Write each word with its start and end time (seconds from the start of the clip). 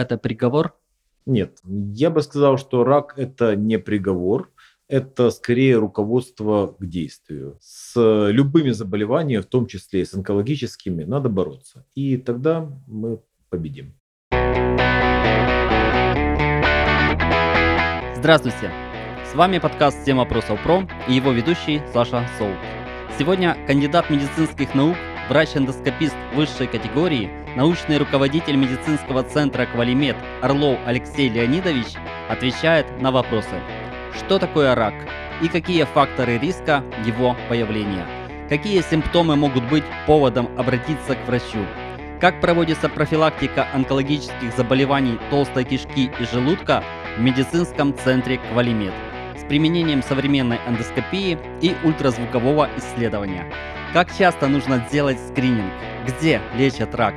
это 0.00 0.18
приговор? 0.18 0.74
Нет, 1.26 1.58
я 1.64 2.10
бы 2.10 2.22
сказал, 2.22 2.56
что 2.56 2.84
рак– 2.84 3.14
это 3.16 3.54
не 3.54 3.78
приговор, 3.78 4.50
это 4.88 5.30
скорее 5.30 5.76
руководство 5.76 6.74
к 6.78 6.84
действию. 6.84 7.58
С 7.60 7.94
любыми 8.30 8.70
заболеваниями, 8.70 9.42
в 9.42 9.46
том 9.46 9.66
числе 9.66 10.00
и 10.00 10.04
с 10.04 10.14
онкологическими, 10.14 11.04
надо 11.04 11.28
бороться. 11.28 11.86
И 11.94 12.16
тогда 12.16 12.68
мы 12.86 13.20
победим. 13.50 13.94
Здравствуйте! 18.16 18.70
С 19.30 19.34
вами 19.34 19.58
подкаст 19.58 20.04
«Тема 20.04 20.24
вопросов 20.24 20.60
ПРО» 20.64 20.88
и 21.08 21.14
его 21.14 21.30
ведущий 21.30 21.80
Саша 21.92 22.26
Соул. 22.36 22.54
Сегодня 23.16 23.56
кандидат 23.66 24.10
медицинских 24.10 24.74
наук, 24.74 24.96
врач-эндоскопист 25.30 26.16
высшей 26.34 26.66
категории, 26.66 27.30
научный 27.56 27.98
руководитель 27.98 28.56
медицинского 28.56 29.22
центра 29.22 29.64
«Квалимед» 29.64 30.16
Орлов 30.42 30.76
Алексей 30.84 31.28
Леонидович 31.28 31.86
отвечает 32.28 33.00
на 33.00 33.12
вопросы. 33.12 33.60
Что 34.12 34.40
такое 34.40 34.74
рак 34.74 34.94
и 35.40 35.46
какие 35.46 35.84
факторы 35.84 36.36
риска 36.36 36.82
его 37.06 37.36
появления? 37.48 38.06
Какие 38.48 38.82
симптомы 38.82 39.36
могут 39.36 39.62
быть 39.70 39.84
поводом 40.04 40.48
обратиться 40.58 41.14
к 41.14 41.26
врачу? 41.28 41.64
Как 42.20 42.40
проводится 42.40 42.88
профилактика 42.88 43.68
онкологических 43.72 44.54
заболеваний 44.56 45.18
толстой 45.30 45.62
кишки 45.62 46.10
и 46.18 46.24
желудка 46.24 46.82
в 47.16 47.20
медицинском 47.20 47.96
центре 47.96 48.38
«Квалимед»? 48.52 48.92
с 49.38 49.44
применением 49.44 50.02
современной 50.02 50.58
эндоскопии 50.66 51.38
и 51.60 51.74
ультразвукового 51.84 52.68
исследования. 52.76 53.46
Как 53.92 54.16
часто 54.16 54.46
нужно 54.46 54.86
сделать 54.88 55.18
скрининг? 55.18 55.72
Где 56.06 56.40
лечат 56.56 56.94
рак? 56.94 57.12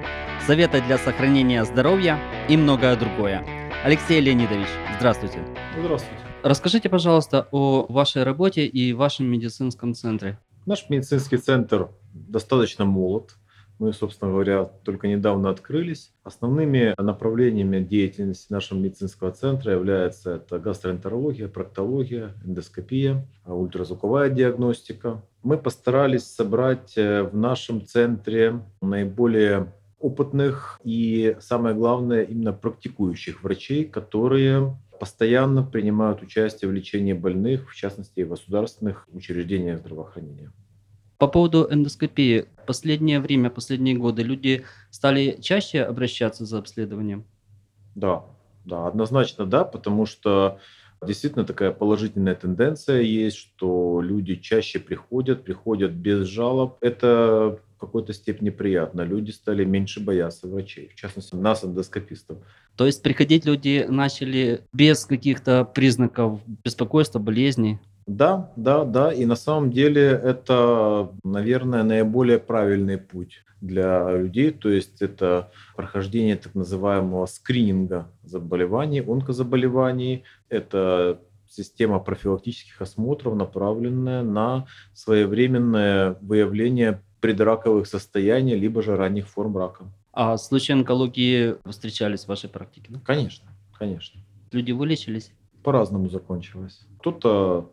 Советы 0.48 0.82
для 0.82 0.98
сохранения 0.98 1.64
здоровья 1.66 2.18
и 2.50 2.58
многое 2.58 2.96
другое. 2.98 3.46
Алексей 3.86 4.20
Леонидович, 4.20 4.66
здравствуйте. 4.98 5.38
Здравствуйте. 5.80 6.24
Расскажите, 6.42 6.90
пожалуйста, 6.90 7.48
о 7.52 7.86
вашей 7.90 8.24
работе 8.24 8.66
и 8.66 8.92
вашем 8.94 9.28
медицинском 9.28 9.94
центре. 9.94 10.40
Наш 10.66 10.90
медицинский 10.90 11.38
центр 11.38 11.90
достаточно 12.12 12.86
молод. 12.86 13.36
Мы, 13.78 13.94
собственно 13.94 14.32
говоря, 14.32 14.64
только 14.64 15.08
недавно 15.08 15.52
открылись. 15.52 16.12
Основными 16.24 16.96
направлениями 16.98 17.84
деятельности 17.84 18.52
нашего 18.52 18.80
медицинского 18.80 19.32
центра 19.32 19.74
являются 19.74 20.38
это 20.38 20.58
гастроэнтерология, 20.58 21.48
проктология, 21.50 22.34
эндоскопия, 22.44 23.28
ультразвуковая 23.46 24.30
диагностика. 24.30 25.22
Мы 25.44 25.58
постарались 25.58 26.24
собрать 26.24 26.98
э, 26.98 27.24
в 27.24 27.36
нашем 27.36 27.86
центре 27.86 28.62
наиболее 28.82 29.74
опытных 30.00 30.80
и, 30.86 31.36
самое 31.42 31.76
главное, 31.76 32.24
именно 32.24 32.54
практикующих 32.54 33.44
врачей, 33.44 33.84
которые 33.84 34.78
постоянно 35.00 35.62
принимают 35.64 36.22
участие 36.22 36.70
в 36.70 36.74
лечении 36.74 37.12
больных, 37.12 37.70
в 37.70 37.76
частности, 37.76 38.22
в 38.22 38.30
государственных 38.30 39.06
учреждениях 39.12 39.80
здравоохранения. 39.80 40.52
По 41.18 41.28
поводу 41.28 41.68
эндоскопии. 41.70 42.46
Последнее 42.66 43.20
время, 43.20 43.50
последние 43.50 43.98
годы 43.98 44.24
люди 44.24 44.64
стали 44.92 45.38
чаще 45.42 45.82
обращаться 45.84 46.46
за 46.46 46.60
обследованием? 46.60 47.26
Да, 47.96 48.24
да, 48.64 48.88
однозначно 48.88 49.46
да, 49.46 49.66
потому 49.66 50.06
что 50.06 50.60
действительно 51.06 51.46
такая 51.46 51.72
положительная 51.72 52.36
тенденция 52.36 53.02
есть, 53.02 53.38
что 53.38 54.02
люди 54.02 54.36
чаще 54.36 54.80
приходят, 54.80 55.44
приходят 55.44 55.92
без 55.92 56.28
жалоб. 56.28 56.78
Это 56.82 57.60
в 57.76 57.80
какой-то 57.80 58.14
степени 58.14 58.50
приятно. 58.50 59.02
Люди 59.02 59.32
стали 59.32 59.66
меньше 59.66 60.00
бояться 60.00 60.48
врачей, 60.48 60.90
в 60.90 60.96
частности, 60.96 61.36
нас, 61.36 61.64
эндоскопистов. 61.64 62.38
То 62.76 62.86
есть 62.86 63.04
приходить 63.04 63.46
люди 63.46 63.86
начали 63.88 64.62
без 64.74 65.06
каких-то 65.06 65.66
признаков 65.66 66.42
беспокойства, 66.64 67.20
болезней? 67.20 67.80
Да, 68.06 68.52
да, 68.56 68.84
да. 68.86 69.14
И 69.14 69.26
на 69.26 69.36
самом 69.36 69.72
деле 69.72 70.04
это, 70.04 71.12
наверное, 71.24 71.84
наиболее 71.84 72.40
правильный 72.40 72.98
путь 72.98 73.44
для 73.62 74.12
людей. 74.12 74.52
То 74.52 74.70
есть 74.70 75.02
это 75.02 75.52
прохождение 75.76 76.36
так 76.36 76.54
называемого 76.54 77.26
скрининга 77.26 78.10
заболеваний, 78.24 79.02
онкозаболеваний. 79.02 80.24
Это 80.50 81.22
система 81.50 82.00
профилактических 82.00 82.82
осмотров, 82.82 83.36
направленная 83.36 84.24
на 84.24 84.66
своевременное 84.94 86.18
выявление 86.22 87.02
предраковых 87.22 87.88
состояний, 87.88 88.56
либо 88.56 88.82
же 88.82 88.98
ранних 88.98 89.30
форм 89.30 89.58
рака. 89.58 89.86
А 90.12 90.38
случаи 90.38 90.74
онкологии 90.74 91.56
встречались 91.70 92.26
в 92.26 92.28
вашей 92.28 92.50
практике? 92.50 92.88
Да? 92.90 93.00
Конечно, 93.06 93.50
конечно. 93.78 94.20
Люди 94.52 94.72
вылечились? 94.72 95.32
По-разному 95.64 96.10
закончилось. 96.10 96.82
Кто-то 97.00 97.72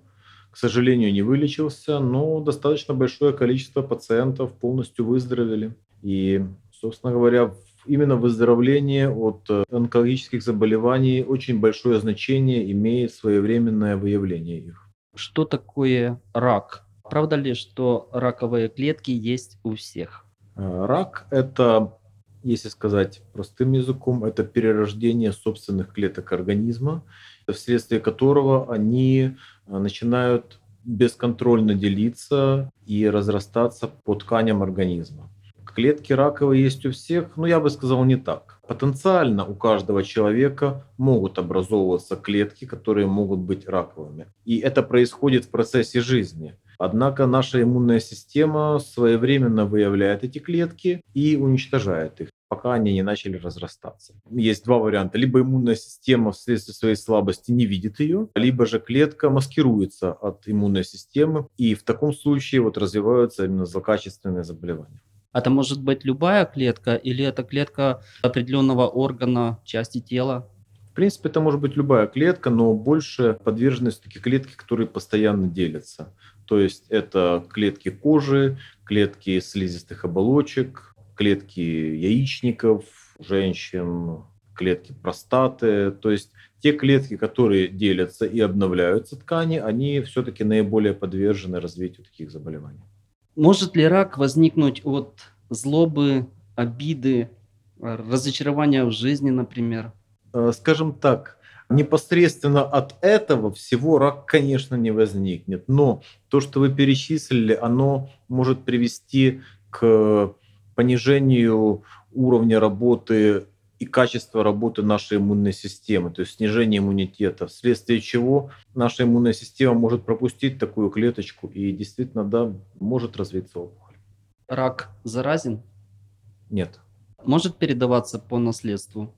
к 0.50 0.56
сожалению, 0.56 1.12
не 1.12 1.22
вылечился, 1.22 2.00
но 2.00 2.40
достаточно 2.40 2.94
большое 2.94 3.32
количество 3.32 3.82
пациентов 3.82 4.52
полностью 4.52 5.04
выздоровели. 5.04 5.76
И, 6.02 6.44
собственно 6.72 7.12
говоря, 7.12 7.52
именно 7.86 8.16
выздоровление 8.16 9.10
от 9.10 9.48
э, 9.48 9.64
онкологических 9.70 10.42
заболеваний 10.42 11.24
очень 11.24 11.60
большое 11.60 12.00
значение 12.00 12.70
имеет 12.72 13.12
своевременное 13.14 13.96
выявление 13.96 14.58
их. 14.58 14.88
Что 15.14 15.44
такое 15.44 16.20
рак? 16.34 16.84
Правда 17.08 17.36
ли, 17.36 17.54
что 17.54 18.08
раковые 18.12 18.68
клетки 18.68 19.10
есть 19.10 19.58
у 19.62 19.74
всех? 19.74 20.24
Э, 20.56 20.84
рак– 20.86 21.26
это, 21.30 21.98
если 22.42 22.68
сказать 22.68 23.22
простым 23.32 23.72
языком, 23.72 24.24
это 24.24 24.44
перерождение 24.44 25.32
собственных 25.32 25.92
клеток 25.92 26.32
организма, 26.32 27.04
вследствие 27.52 28.00
которого 28.00 28.72
они 28.72 29.36
э, 29.66 29.78
начинают 29.78 30.60
бесконтрольно 30.84 31.74
делиться 31.74 32.70
и 32.86 33.08
разрастаться 33.08 33.88
по 33.88 34.14
тканям 34.14 34.62
организма. 34.62 35.28
Клетки 35.64 36.12
раковые 36.12 36.64
есть 36.64 36.84
у 36.86 36.90
всех, 36.90 37.36
но 37.36 37.46
я 37.46 37.60
бы 37.60 37.70
сказал 37.70 38.04
не 38.04 38.16
так. 38.16 38.60
Потенциально 38.66 39.44
у 39.44 39.54
каждого 39.54 40.02
человека 40.02 40.84
могут 40.96 41.38
образовываться 41.38 42.16
клетки, 42.16 42.64
которые 42.64 43.06
могут 43.06 43.40
быть 43.40 43.68
раковыми. 43.68 44.26
И 44.44 44.58
это 44.58 44.82
происходит 44.82 45.44
в 45.44 45.50
процессе 45.50 46.00
жизни. 46.00 46.56
Однако 46.78 47.26
наша 47.26 47.62
иммунная 47.62 48.00
система 48.00 48.78
своевременно 48.78 49.64
выявляет 49.64 50.24
эти 50.24 50.38
клетки 50.38 51.02
и 51.14 51.36
уничтожает 51.36 52.20
их 52.20 52.30
пока 52.50 52.74
они 52.74 52.92
не 52.92 53.02
начали 53.02 53.36
разрастаться. 53.36 54.14
Есть 54.28 54.64
два 54.64 54.78
варианта. 54.78 55.18
Либо 55.18 55.40
иммунная 55.40 55.76
система 55.76 56.32
вследствие 56.32 56.74
своей 56.74 56.96
слабости 56.96 57.52
не 57.52 57.64
видит 57.64 58.00
ее, 58.00 58.28
либо 58.34 58.66
же 58.66 58.80
клетка 58.80 59.30
маскируется 59.30 60.12
от 60.12 60.42
иммунной 60.46 60.84
системы, 60.84 61.46
и 61.56 61.74
в 61.74 61.84
таком 61.84 62.12
случае 62.12 62.60
вот 62.62 62.76
развиваются 62.76 63.44
именно 63.44 63.66
злокачественные 63.66 64.42
заболевания. 64.42 65.00
Это 65.32 65.48
может 65.48 65.80
быть 65.80 66.04
любая 66.04 66.44
клетка 66.44 66.96
или 66.96 67.24
это 67.24 67.44
клетка 67.44 68.02
определенного 68.20 68.88
органа, 68.88 69.60
части 69.64 70.00
тела? 70.00 70.48
В 70.90 70.94
принципе, 70.94 71.28
это 71.28 71.40
может 71.40 71.60
быть 71.60 71.76
любая 71.76 72.08
клетка, 72.08 72.50
но 72.50 72.74
больше 72.74 73.38
подвержены 73.44 73.92
такие 73.92 74.20
клетки, 74.20 74.56
которые 74.56 74.88
постоянно 74.88 75.46
делятся. 75.46 76.12
То 76.46 76.58
есть 76.58 76.86
это 76.88 77.46
клетки 77.48 77.90
кожи, 77.90 78.58
клетки 78.84 79.38
слизистых 79.38 80.04
оболочек, 80.04 80.89
клетки 81.20 81.60
яичников, 81.60 82.84
женщин, 83.18 84.22
клетки 84.54 84.94
простаты. 85.02 85.90
То 85.90 86.10
есть 86.10 86.30
те 86.60 86.72
клетки, 86.72 87.18
которые 87.18 87.68
делятся 87.68 88.24
и 88.24 88.40
обновляются 88.40 89.16
ткани, 89.16 89.58
они 89.58 90.00
все-таки 90.00 90.44
наиболее 90.44 90.94
подвержены 90.94 91.60
развитию 91.60 92.06
таких 92.06 92.30
заболеваний. 92.30 92.80
Может 93.36 93.76
ли 93.76 93.86
рак 93.86 94.16
возникнуть 94.16 94.80
от 94.82 95.20
злобы, 95.50 96.26
обиды, 96.56 97.28
разочарования 97.78 98.86
в 98.86 98.90
жизни, 98.90 99.28
например? 99.28 99.92
Э, 100.32 100.52
скажем 100.54 100.94
так, 100.94 101.36
непосредственно 101.68 102.62
от 102.62 102.96
этого 103.02 103.52
всего 103.52 103.98
рак, 103.98 104.24
конечно, 104.24 104.74
не 104.74 104.90
возникнет. 104.90 105.64
Но 105.68 106.02
то, 106.28 106.40
что 106.40 106.60
вы 106.60 106.74
перечислили, 106.74 107.52
оно 107.52 108.08
может 108.28 108.64
привести 108.64 109.42
к 109.68 110.34
понижению 110.80 111.82
уровня 112.10 112.58
работы 112.58 113.48
и 113.78 113.84
качества 113.84 114.42
работы 114.42 114.82
нашей 114.82 115.18
иммунной 115.18 115.52
системы, 115.52 116.10
то 116.10 116.22
есть 116.22 116.36
снижение 116.36 116.78
иммунитета, 116.78 117.46
вследствие 117.48 118.00
чего 118.00 118.50
наша 118.74 119.02
иммунная 119.02 119.34
система 119.34 119.74
может 119.74 120.06
пропустить 120.06 120.58
такую 120.58 120.88
клеточку 120.88 121.48
и 121.48 121.72
действительно, 121.72 122.24
да, 122.24 122.50
может 122.78 123.18
развиться 123.18 123.58
опухоль. 123.58 123.96
Рак 124.48 124.88
заразен? 125.04 125.60
Нет. 126.48 126.80
Может 127.22 127.58
передаваться 127.58 128.18
по 128.18 128.38
наследству? 128.38 129.14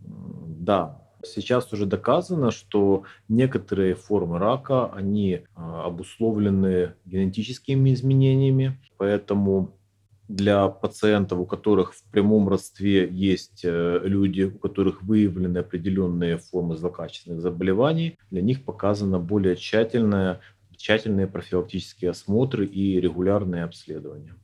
Да, 0.00 1.02
Сейчас 1.24 1.72
уже 1.72 1.86
доказано, 1.86 2.50
что 2.50 3.04
некоторые 3.28 3.94
формы 3.94 4.38
рака, 4.38 4.86
они 4.92 5.42
а, 5.54 5.86
обусловлены 5.86 6.94
генетическими 7.04 7.92
изменениями, 7.92 8.78
поэтому 8.96 9.75
для 10.28 10.68
пациентов, 10.68 11.38
у 11.38 11.46
которых 11.46 11.94
в 11.94 12.02
прямом 12.10 12.48
родстве 12.48 13.08
есть 13.08 13.64
э, 13.64 14.00
люди, 14.02 14.42
у 14.42 14.58
которых 14.58 15.02
выявлены 15.02 15.58
определенные 15.58 16.38
формы 16.38 16.76
злокачественных 16.76 17.40
заболеваний, 17.40 18.18
для 18.30 18.42
них 18.42 18.64
показано 18.64 19.18
более 19.18 19.56
тщательное, 19.56 20.40
тщательные 20.76 21.26
профилактические 21.26 22.10
осмотры 22.10 22.66
и 22.66 23.00
регулярные 23.00 23.64
обследования. 23.64 24.34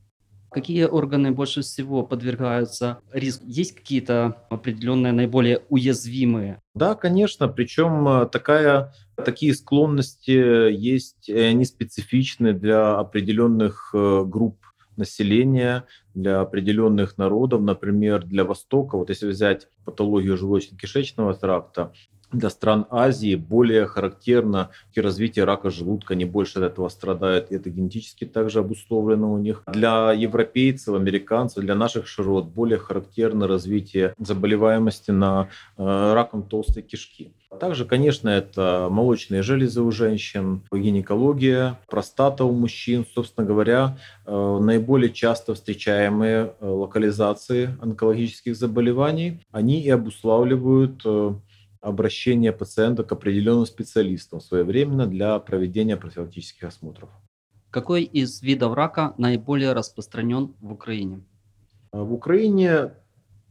Какие 0.51 0.83
органы 0.83 1.31
больше 1.31 1.63
всего 1.63 2.03
подвергаются 2.03 2.99
риску? 3.11 3.43
Есть 3.47 3.73
какие-то 3.75 4.37
определенные 4.51 5.11
наиболее 5.11 5.63
уязвимые? 5.69 6.61
Да, 6.75 6.93
конечно. 6.93 7.47
Причем 7.47 8.07
э, 8.07 8.25
такая, 8.27 8.93
такие 9.15 9.53
склонности 9.55 10.71
есть, 10.71 11.29
они 11.29 11.65
специфичны 11.65 12.53
для 12.53 12.99
определенных 12.99 13.89
э, 13.93 14.23
групп 14.25 14.57
населения, 14.97 15.85
для 16.13 16.41
определенных 16.41 17.17
народов, 17.17 17.61
например, 17.61 18.23
для 18.25 18.43
Востока. 18.43 18.97
Вот 18.97 19.09
если 19.09 19.27
взять 19.27 19.67
патологию 19.85 20.37
желудочно-кишечного 20.37 21.33
тракта, 21.33 21.91
для 22.33 22.49
стран 22.49 22.87
Азии 22.89 23.35
более 23.35 23.85
характерно 23.85 24.71
развитие 24.95 25.45
рака 25.45 25.69
желудка, 25.69 26.15
не 26.15 26.25
больше 26.25 26.59
от 26.59 26.65
этого 26.65 26.89
страдают, 26.89 27.51
это 27.51 27.69
генетически 27.69 28.25
также 28.25 28.59
обусловлено 28.59 29.31
у 29.31 29.37
них. 29.37 29.63
Для 29.67 30.11
европейцев, 30.13 30.95
американцев, 30.95 31.63
для 31.63 31.75
наших 31.75 32.07
широт 32.07 32.45
более 32.45 32.79
характерно 32.79 33.47
развитие 33.47 34.13
заболеваемости 34.17 35.11
на 35.11 35.49
э, 35.77 36.13
раком 36.13 36.43
толстой 36.43 36.83
кишки. 36.83 37.33
Также, 37.59 37.85
конечно, 37.85 38.29
это 38.29 38.87
молочные 38.89 39.41
железы 39.41 39.81
у 39.81 39.91
женщин, 39.91 40.63
гинекология, 40.71 41.79
простата 41.87 42.45
у 42.45 42.51
мужчин. 42.51 43.05
Собственно 43.13 43.45
говоря, 43.45 43.97
э, 44.25 44.57
наиболее 44.61 45.11
часто 45.11 45.53
встречаемые 45.53 46.53
э, 46.59 46.65
локализации 46.65 47.77
онкологических 47.81 48.55
заболеваний, 48.55 49.41
они 49.51 49.81
и 49.81 49.89
обуславливают 49.89 51.01
э, 51.05 51.33
обращение 51.81 52.53
пациента 52.53 53.03
к 53.03 53.11
определенным 53.11 53.65
специалистам 53.65 54.39
своевременно 54.39 55.05
для 55.05 55.37
проведения 55.39 55.97
профилактических 55.97 56.63
осмотров. 56.63 57.09
Какой 57.69 58.03
из 58.03 58.41
видов 58.41 58.73
рака 58.73 59.13
наиболее 59.17 59.73
распространен 59.73 60.53
в 60.61 60.71
Украине? 60.71 61.23
А 61.91 62.03
в 62.03 62.13
Украине 62.13 62.91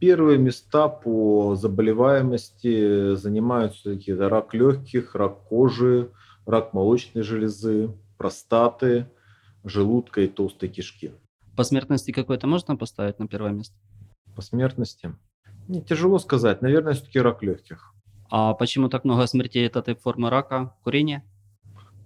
первые 0.02 0.36
места 0.36 0.88
по 0.88 1.54
заболеваемости 1.54 3.14
занимают 3.14 3.74
все-таки 3.74 4.12
рак 4.12 4.52
легких, 4.52 5.14
рак 5.14 5.44
кожи, 5.44 6.10
рак 6.44 6.74
молочной 6.74 7.22
железы, 7.22 7.94
простаты, 8.18 9.08
желудка 9.62 10.22
и 10.22 10.26
толстой 10.26 10.70
кишки. 10.70 11.12
По 11.56 11.62
смертности 11.62 12.10
какой-то 12.10 12.48
можно 12.48 12.74
поставить 12.74 13.20
на 13.20 13.28
первое 13.28 13.52
место? 13.52 13.76
По 14.34 14.42
смертности? 14.42 15.14
Не, 15.68 15.80
тяжело 15.82 16.18
сказать. 16.18 16.62
Наверное, 16.62 16.94
все-таки 16.94 17.20
рак 17.20 17.40
легких. 17.44 17.94
А 18.28 18.54
почему 18.54 18.88
так 18.88 19.04
много 19.04 19.28
смертей 19.28 19.68
от 19.68 19.76
этой 19.76 19.94
формы 19.94 20.30
рака? 20.30 20.74
Курение? 20.82 21.22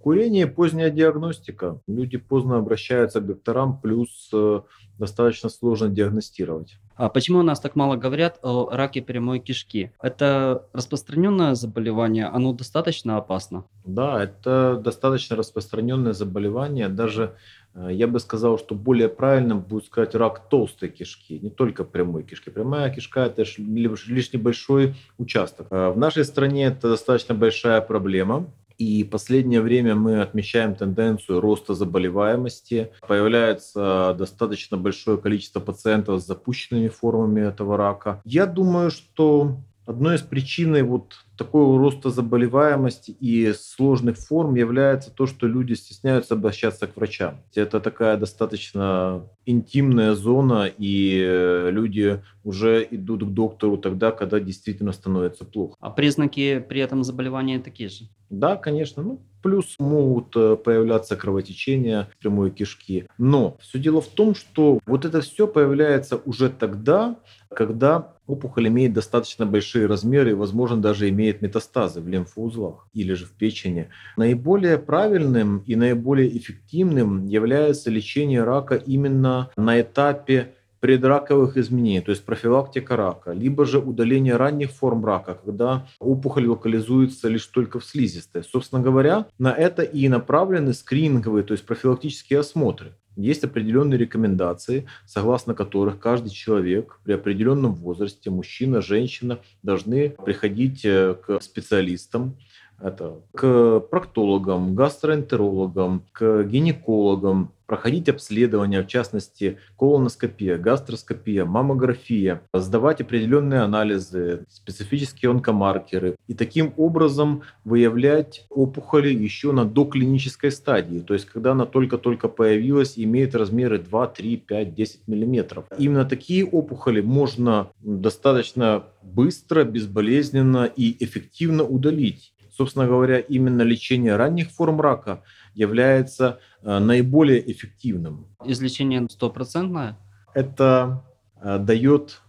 Курение– 0.07 0.47
поздняя 0.57 0.91
диагностика. 0.91 1.81
Люди 1.89 2.17
поздно 2.17 2.59
обращаются 2.59 3.21
к 3.21 3.27
докторам, 3.27 3.81
плюс 3.81 4.31
э, 4.33 4.61
достаточно 5.01 5.49
сложно 5.49 5.89
диагностировать. 5.89 6.79
А 6.95 7.09
почему 7.09 7.41
у 7.41 7.43
нас 7.43 7.59
так 7.59 7.75
мало 7.75 7.97
говорят 7.97 8.39
о 8.43 8.71
раке 8.71 9.03
прямой 9.03 9.41
кишки? 9.41 9.91
Это 10.01 10.69
распространенное 10.73 11.57
заболевание, 11.57 12.27
оно 12.27 12.53
достаточно 12.53 13.17
опасно? 13.17 13.65
Да, 13.85 14.23
это 14.23 14.81
достаточно 14.81 15.35
распространенное 15.35 16.13
заболевание. 16.13 16.89
Даже 16.89 17.35
э, 17.75 17.89
я 17.91 18.07
бы 18.07 18.21
сказал, 18.21 18.61
что 18.61 18.77
более 18.77 19.09
правильным 19.09 19.59
будет 19.59 19.87
сказать 19.87 20.15
рак 20.15 20.49
толстой 20.49 20.89
кишки, 20.89 21.41
не 21.41 21.51
только 21.51 21.83
прямой 21.83 22.23
кишки. 22.23 22.51
Прямая 22.51 22.95
кишка– 22.95 23.21
это 23.27 23.43
лишь 23.59 24.33
небольшой 24.33 24.95
участок. 25.19 25.67
А 25.71 25.91
в 25.91 25.99
нашей 25.99 26.25
стране 26.25 26.67
это 26.67 26.91
достаточно 26.91 27.35
большая 27.35 27.81
проблема. 27.81 28.47
И 28.79 29.05
последнее 29.05 29.61
время 29.61 29.95
мы 29.95 30.21
отмечаем 30.21 30.75
тенденцию 30.75 31.41
роста 31.41 31.75
заболеваемости. 31.75 32.91
Появляется 33.07 34.15
достаточно 34.19 34.77
большое 34.77 35.19
количество 35.19 35.61
пациентов 35.61 36.21
с 36.21 36.27
запущенными 36.27 36.89
формами 36.89 37.41
этого 37.41 37.77
рака. 37.77 38.21
Я 38.25 38.47
думаю, 38.47 38.91
что 38.91 39.57
одной 39.87 40.17
из 40.17 40.23
причин 40.23 40.87
вот 40.87 41.25
такого 41.37 41.79
роста 41.79 42.11
заболеваемости 42.11 43.11
и 43.11 43.53
сложных 43.53 44.19
форм 44.19 44.55
является 44.55 45.11
то, 45.11 45.27
что 45.27 45.47
люди 45.47 45.75
стесняются 45.75 46.35
обращаться 46.35 46.87
к 46.87 46.97
врачам. 46.97 47.39
Это 47.55 47.81
такая 47.81 48.17
достаточно 48.17 49.29
интимная 49.45 50.15
зона, 50.15 50.71
и 50.79 51.23
э, 51.25 51.71
люди 51.71 52.23
уже 52.45 52.87
идут 52.91 53.25
к 53.25 53.29
доктору 53.29 53.77
тогда, 53.77 54.11
когда 54.11 54.41
действительно 54.41 54.93
становится 54.93 55.45
плохо. 55.45 55.77
А 55.81 55.91
признаки 55.91 56.59
при 56.59 56.81
этом 56.81 57.05
заболевания 57.05 57.59
такие 57.59 57.89
же? 57.89 58.09
Да, 58.31 58.57
конечно. 58.57 59.03
Ну, 59.03 59.21
плюс 59.47 59.77
могут 59.79 60.35
э, 60.35 60.57
появляться 60.57 61.15
кровотечения 61.15 62.09
прямой 62.19 62.51
кишки. 62.51 63.07
Но 63.17 63.57
все 63.61 63.79
дело 63.79 64.01
в 64.01 64.09
том, 64.09 64.35
что 64.35 64.81
вот 64.87 65.05
это 65.05 65.21
все 65.21 65.47
появляется 65.47 66.17
уже 66.17 66.49
тогда, 66.51 67.15
когда 67.55 68.17
опухоль 68.27 68.67
имеет 68.67 68.93
достаточно 68.93 69.47
большие 69.47 69.87
размеры 69.87 70.33
и, 70.33 70.35
возможно, 70.35 70.79
даже 70.79 71.09
имеет 71.09 71.43
метастазы 71.43 72.01
в 72.01 72.09
лимфоузлах 72.09 72.89
или 72.93 73.13
же 73.13 73.25
в 73.25 73.31
печени. 73.31 73.89
Наиболее 74.17 74.79
правильным 74.79 75.59
и 75.59 75.77
наиболее 75.77 76.37
эффективным 76.37 77.25
является 77.27 77.89
лечение 77.89 78.43
рака 78.43 78.75
именно 78.75 79.51
на 79.57 79.81
этапе 79.81 80.56
предраковых 80.81 81.57
изменений, 81.57 82.01
то 82.01 82.11
есть 82.11 82.25
профилактика 82.25 82.97
рака, 82.97 83.33
либо 83.33 83.65
же 83.65 83.79
удаление 83.79 84.37
ранних 84.37 84.71
форм 84.71 85.05
рака, 85.05 85.35
когда 85.35 85.87
опухоль 85.99 86.47
локализуется 86.47 87.29
лишь 87.29 87.47
только 87.47 87.79
в 87.81 87.85
слизистой. 87.85 88.45
Собственно 88.45 88.83
говоря, 88.83 89.27
на 89.39 89.53
это 89.53 89.83
и 89.83 90.09
направлены 90.09 90.73
скрининговые, 90.75 91.45
то 91.45 91.53
есть 91.53 91.65
профилактические 91.65 92.41
осмотры. 92.41 92.93
Есть 93.17 93.45
определенные 93.45 93.99
рекомендации, 93.99 94.87
согласно 95.07 95.55
которых 95.55 95.99
каждый 95.99 96.29
человек 96.29 97.01
при 97.03 97.15
определенном 97.15 97.75
возрасте, 97.75 98.29
мужчина, 98.29 98.83
женщина, 98.83 99.39
должны 99.63 100.11
приходить 100.11 100.85
э, 100.85 101.15
к 101.15 101.41
специалистам, 101.41 102.37
это 102.81 103.21
к 103.35 103.81
проктологам, 103.81 104.75
гастроэнтерологам, 104.75 106.03
к 106.13 106.45
гинекологам, 106.45 107.53
проходить 107.67 108.09
обследования, 108.09 108.83
в 108.83 108.87
частности, 108.87 109.59
колоноскопия, 109.77 110.57
гастроскопия, 110.57 111.45
маммография, 111.45 112.43
сдавать 112.53 113.01
определенные 113.01 113.61
анализы, 113.61 114.47
специфические 114.49 115.31
онкомаркеры 115.33 116.17
и 116.29 116.35
таким 116.35 116.73
образом 116.77 117.43
выявлять 117.65 118.47
опухоли 118.51 119.13
еще 119.13 119.53
на 119.53 119.65
доклинической 119.65 120.53
стадии, 120.53 121.01
то 121.01 121.15
есть 121.15 121.27
когда 121.27 121.53
она 121.53 121.67
только-только 121.67 122.29
появилась 122.29 122.97
и 122.97 123.05
имеет 123.05 123.35
размеры 123.35 123.79
2, 123.79 124.07
3, 124.09 124.37
5, 124.37 124.75
10 124.75 125.09
миллиметров. 125.09 125.65
Именно 125.79 126.05
такие 126.05 126.45
опухоли 126.47 127.01
можно 127.01 127.69
достаточно 127.81 128.85
быстро, 129.03 129.65
безболезненно 129.65 130.65
и 130.65 131.05
эффективно 131.05 131.65
удалить. 131.65 132.33
Собственно 132.57 132.87
говоря, 132.87 133.19
именно 133.19 133.61
лечение 133.61 134.17
ранних 134.17 134.51
форм 134.51 134.81
рака 134.81 135.23
является 135.55 136.41
э, 136.63 136.79
наиболее 136.79 137.53
эффективным. 137.53 138.29
Излечение 138.47 139.07
стопроцентное? 139.11 139.99
Это 140.33 141.05
э, 141.43 141.59
дает 141.59 142.23